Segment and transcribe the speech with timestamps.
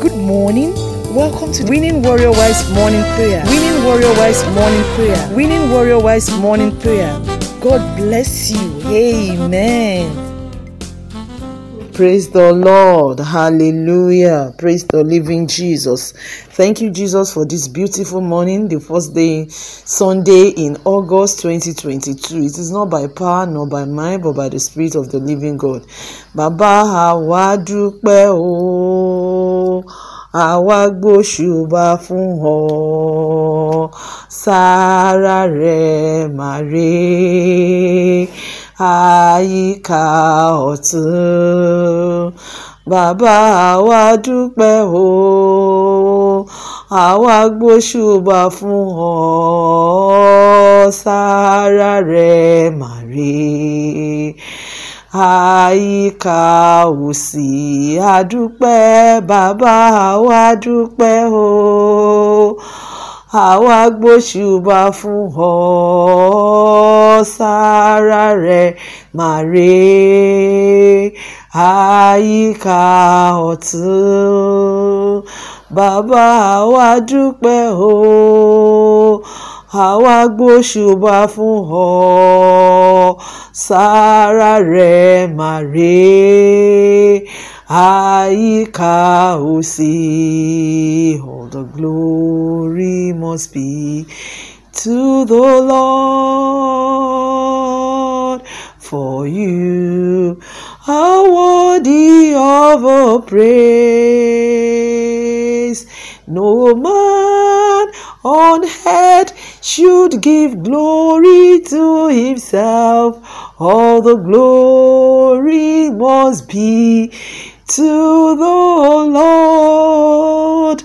[0.00, 0.74] Good morning.
[1.14, 3.44] Welcome to Winning Warrior Wise Morning Prayer.
[3.46, 5.36] Winning Warrior Wise Morning Prayer.
[5.36, 7.12] Winning Warrior Wise Morning Prayer.
[7.60, 8.80] God bless you.
[8.86, 10.29] Amen.
[11.92, 13.18] Praise the Lord.
[13.20, 14.54] Hallelujah.
[14.56, 16.12] Praise the living Jesus.
[16.56, 22.38] Thank you, Jesus, for this beautiful morning, the first day, Sunday in August 2022.
[22.38, 25.56] It is not by power nor by might, but by the Spirit of the living
[25.58, 25.84] God.
[26.34, 29.82] Baba àwa dúpẹ́ o,
[30.32, 33.90] àwa gbóṣùbà fún ọ,
[34.28, 38.28] sára rẹ̀ màrè.
[38.80, 40.04] Àyíká
[40.70, 42.32] ọ̀tún.
[42.90, 43.36] Bàbá
[43.88, 46.46] wa dúpẹ́ o.
[47.06, 49.16] Àwa gbóṣùbà fún ọ.
[51.00, 54.34] Sára rẹ màrí
[55.12, 56.42] àyíká
[57.06, 57.48] òsì
[58.14, 59.76] àdúpẹ́ bàbá
[60.26, 62.56] wa dúpẹ́ o.
[63.48, 65.54] Àwa gbóṣùbà fún ọ
[67.24, 68.64] sára rẹ
[69.18, 69.76] màrè
[71.52, 72.84] àyíká
[73.50, 75.22] ọ̀tún.
[75.76, 76.24] Bàbá
[76.58, 79.22] àwa dúpẹ́ o.
[79.86, 83.16] Àwa gbóṣùbà fún ọ.
[83.64, 85.98] Sára rẹ màrè
[87.70, 88.96] àyíká
[89.52, 89.94] òsì.
[91.22, 94.06] All the glory must be
[94.84, 96.80] to the Lord,
[98.78, 100.40] for you
[100.88, 103.40] are worthy of praise.
[106.26, 107.92] No man
[108.24, 113.18] on earth should give glory to himself.
[113.58, 117.12] All the glory must be
[117.68, 118.44] to the
[119.12, 120.82] Lord.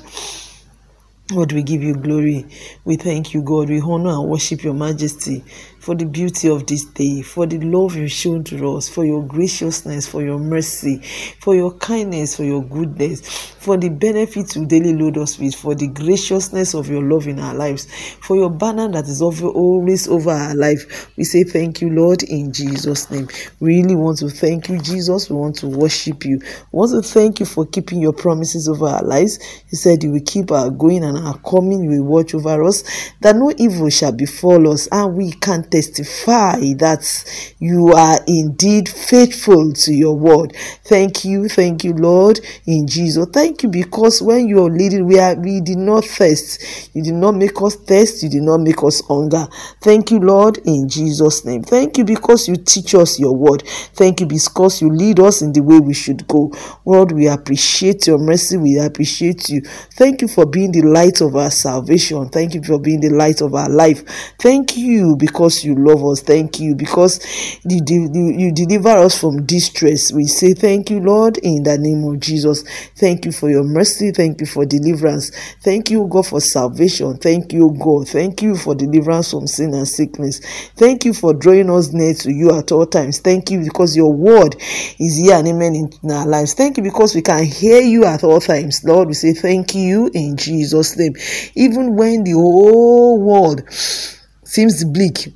[1.36, 2.46] Lord, we give you glory.
[2.86, 3.70] We thank you, God.
[3.70, 5.44] We honor and worship your majesty
[5.80, 9.22] for the beauty of this day, for the love you've shown to us, for your
[9.22, 11.02] graciousness, for your mercy,
[11.42, 15.74] for your kindness, for your goodness, for the benefits you daily load us with, for
[15.74, 17.88] the graciousness of your love in our lives,
[18.22, 21.10] for your banner that is over, always over our life.
[21.18, 23.28] We say thank you, Lord, in Jesus' name.
[23.60, 25.32] We really want to thank you, Jesus.
[25.32, 26.38] We want to worship you.
[26.38, 29.40] We want to thank you for keeping your promises over our lives.
[29.72, 32.84] You said you will keep our going and our coming, you will watch over us,
[33.22, 39.74] that no evil shall befall us, and we can't testify that you are indeed faithful
[39.74, 40.56] to your word.
[40.84, 43.26] Thank you, thank you, Lord, in Jesus.
[43.34, 46.90] Thank you because when you are leading, we are we did not thirst.
[46.94, 49.48] You did not make us thirst, you did not make us hunger.
[49.82, 51.64] Thank you, Lord, in Jesus' name.
[51.64, 53.64] Thank you because you teach us your word.
[53.94, 56.52] Thank you because you lead us in the way we should go.
[56.86, 59.62] Lord, we appreciate your mercy, we appreciate you.
[59.94, 62.30] Thank you for being the light of our salvation.
[62.30, 64.04] Thank you for being the light of our life.
[64.40, 66.22] Thank you because you love us.
[66.22, 67.20] Thank you because
[67.66, 70.12] you, you deliver us from distress.
[70.12, 72.64] We say thank you, Lord, in the name of Jesus.
[72.96, 74.12] Thank you for your mercy.
[74.12, 75.32] Thank you for deliverance.
[75.62, 77.18] Thank you, God, for salvation.
[77.18, 78.08] Thank you, God.
[78.08, 80.40] Thank you for deliverance from sin and sickness.
[80.76, 83.20] Thank you for drawing us near to you at all times.
[83.20, 84.56] Thank you because your word
[85.00, 86.54] is here and amen in our lives.
[86.54, 88.84] Thank you because we can hear you at all times.
[88.84, 91.14] Lord, we say thank you in Jesus' name.
[91.56, 95.34] Even when the whole world seems bleak,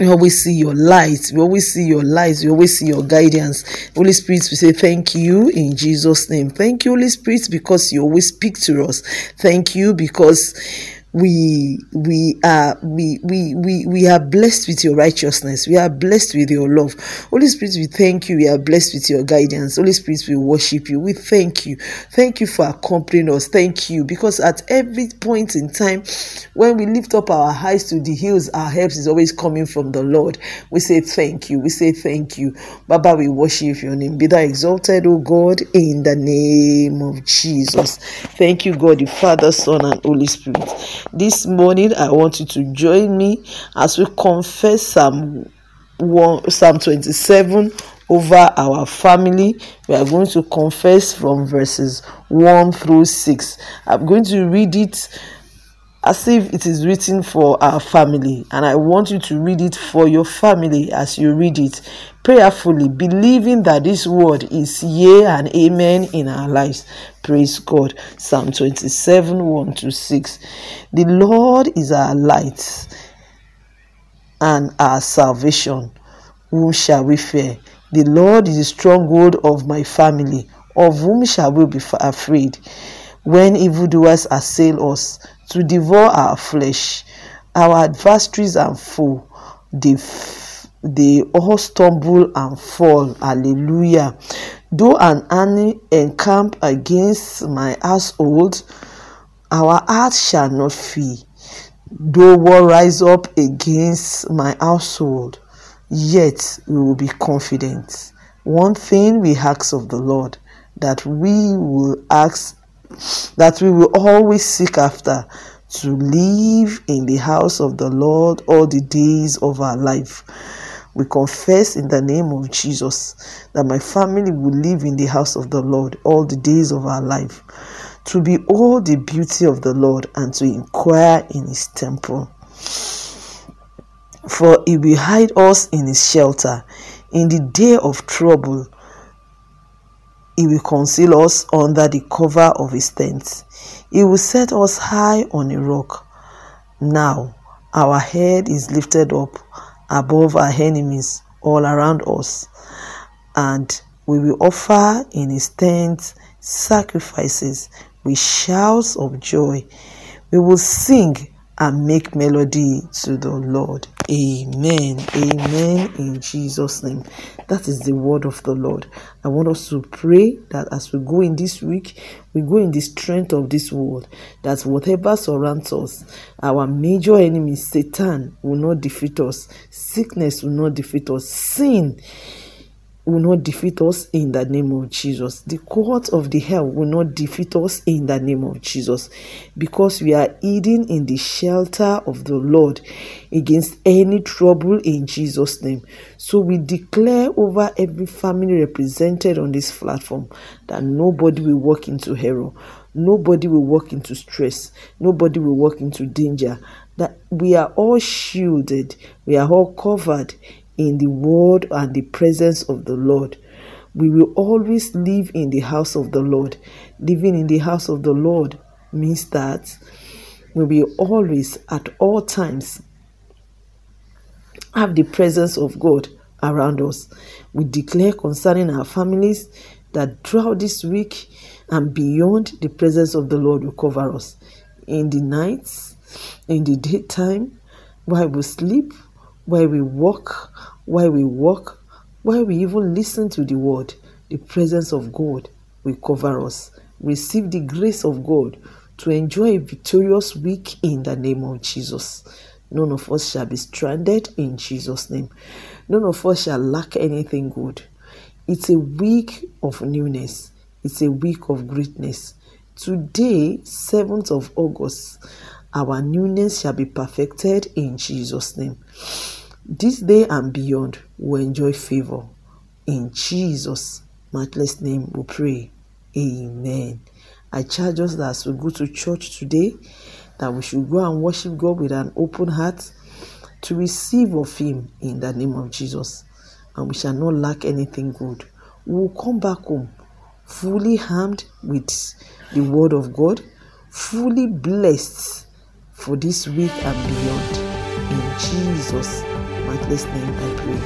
[0.00, 1.30] we always see your light.
[1.34, 2.38] We always see your light.
[2.42, 3.64] We always see your guidance.
[3.96, 6.50] Holy Spirit, we say thank you in Jesus' name.
[6.50, 9.02] Thank you, Holy Spirit, because you always speak to us.
[9.38, 10.54] Thank you because
[11.12, 15.66] we we are we we we we are blessed with your righteousness.
[15.66, 16.94] We are blessed with your love.
[17.30, 18.36] Holy spirit we thank you.
[18.36, 19.76] We are blessed with your guidance.
[19.76, 21.00] Holy spirit we worship you.
[21.00, 21.76] We thank you.
[22.12, 23.48] Thank you for accompanying us.
[23.48, 24.04] Thank you.
[24.04, 26.02] Because at every point in time
[26.54, 29.92] when we lift up our eyes to the hills our help is always coming from
[29.92, 30.38] the lord.
[30.70, 31.58] We say thank you.
[31.60, 32.54] We say thank you.
[32.86, 34.18] Baba we worship your name.
[34.18, 37.96] Be thou exalted o god in the name of jesus.
[38.36, 40.58] Thank you god the father son and holy spirit
[41.12, 43.44] this morning, I want you to join me
[43.76, 45.50] as we confess Psalm
[45.98, 47.72] 1, Psalm 27
[48.08, 49.56] over our family.
[49.88, 53.58] We are going to confess from verses 1 through 6.
[53.86, 55.08] I'm going to read it
[56.04, 59.74] as if it is written for our family, and I want you to read it
[59.74, 61.80] for your family as you read it
[62.22, 66.86] prayerfully, believing that this word is yea and amen in our lives.
[67.22, 67.98] Praise God.
[68.16, 70.38] Psalm 27 1 to 6.
[70.92, 72.86] The Lord is our light
[74.40, 75.90] and our salvation.
[76.50, 77.58] Whom shall we fear?
[77.92, 80.48] The Lord is the stronghold of my family.
[80.76, 82.58] Of whom shall we be afraid
[83.24, 85.18] when evildoers assail us
[85.50, 87.04] to devour our flesh?
[87.54, 89.26] Our adversaries and foe,
[89.72, 89.96] they,
[90.82, 93.14] they all stumble and fall.
[93.14, 94.16] Hallelujah.
[94.70, 98.62] Though an army encamp against my household,
[99.50, 101.16] our heart shall not fear.
[101.90, 105.40] Though war rise up against my household,
[105.88, 108.12] yet we will be confident.
[108.44, 110.36] One thing we ask of the Lord
[110.76, 112.57] that we will ask
[113.36, 115.26] that we will always seek after
[115.70, 120.24] to live in the house of the Lord all the days of our life.
[120.94, 125.36] We confess in the name of Jesus that my family will live in the house
[125.36, 127.42] of the Lord all the days of our life
[128.08, 132.30] to behold the beauty of the Lord and to inquire in his temple.
[134.26, 136.64] For he will hide us in his shelter.
[137.12, 138.66] In the day of trouble,
[140.38, 143.42] he will conceal us under the cover of his tent.
[143.90, 146.06] He will set us high on a rock.
[146.80, 147.34] Now
[147.74, 149.36] our head is lifted up
[149.90, 152.46] above our enemies all around us,
[153.34, 157.68] and we will offer in his tent sacrifices
[158.04, 159.66] with shouts of joy.
[160.30, 161.16] We will sing
[161.58, 163.86] and make melody to the Lord.
[164.10, 165.00] Amen.
[165.14, 165.92] Amen.
[165.98, 167.04] In Jesus' name.
[167.48, 168.86] That is the word of the Lord.
[169.24, 172.00] I want us to pray that as we go in this week,
[172.34, 174.08] we go in the strength of this world,
[174.44, 176.04] that whatever surrounds us,
[176.42, 182.00] our major enemy, Satan, will not defeat us, sickness will not defeat us, sin
[183.08, 185.40] will not defeat us in the name of Jesus.
[185.40, 189.08] The court of the hell will not defeat us in the name of Jesus
[189.56, 192.82] because we are hidden in the shelter of the Lord
[193.32, 195.86] against any trouble in Jesus' name.
[196.18, 200.28] So we declare over every family represented on this platform
[200.66, 202.50] that nobody will walk into error.
[202.92, 204.70] Nobody will walk into stress.
[205.00, 206.58] Nobody will walk into danger.
[206.98, 208.96] That we are all shielded.
[209.24, 210.34] We are all covered
[210.78, 213.36] in the word and the presence of the Lord.
[213.94, 216.56] We will always live in the house of the Lord.
[217.00, 218.58] Living in the house of the Lord
[218.92, 219.76] means that
[220.54, 222.80] we will always, at all times,
[224.74, 226.08] have the presence of God
[226.42, 227.08] around us.
[227.52, 229.48] We declare concerning our families
[229.92, 231.28] that throughout this week
[231.70, 234.36] and beyond, the presence of the Lord will cover us
[234.86, 235.96] in the nights,
[236.46, 237.60] in the daytime,
[238.04, 238.92] while we sleep,
[239.48, 240.52] while we walk,
[240.84, 241.82] while we walk,
[242.20, 243.94] while we even listen to the word,
[244.28, 245.48] the presence of God
[245.84, 246.70] will cover us.
[247.00, 248.58] Receive the grace of God
[248.98, 252.24] to enjoy a victorious week in the name of Jesus.
[252.70, 255.30] None of us shall be stranded in Jesus' name.
[255.88, 257.80] None of us shall lack anything good.
[258.46, 260.52] It's a week of newness,
[260.84, 262.34] it's a week of greatness.
[262.76, 265.24] Today, 7th of August,
[265.72, 268.76] our newness shall be perfected in Jesus' name.
[269.70, 272.26] This day and beyond will enjoy favor.
[272.86, 274.00] In Jesus'
[274.32, 275.70] matchless name we pray.
[276.16, 277.02] Amen.
[277.52, 279.74] I charge us that as we go to church today,
[280.38, 282.90] that we should go and worship God with an open heart
[283.60, 286.24] to receive of Him in the name of Jesus.
[286.74, 288.44] And we shall not lack anything good.
[288.86, 289.90] We will come back home
[290.46, 292.14] fully armed with
[292.54, 293.42] the Word of God,
[293.90, 295.46] fully blessed
[295.92, 297.56] for this week and beyond.
[298.10, 299.27] In Jesus'
[299.68, 300.80] matchless name I pray.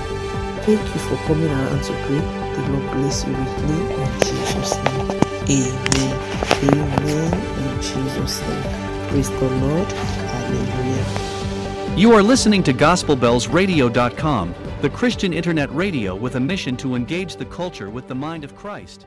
[0.66, 2.22] Thank you for coming around to pray.
[2.54, 5.08] The Lord bless you richly in Jesus' name.
[5.50, 6.14] Amen.
[6.74, 7.30] Amen.
[7.62, 9.08] In Jesus' name.
[9.08, 9.92] Praise the Lord.
[9.92, 11.96] Hallelujah.
[11.96, 17.44] You are listening to GospelBellsRadio.com, the Christian internet radio with a mission to engage the
[17.44, 19.06] culture with the mind of Christ.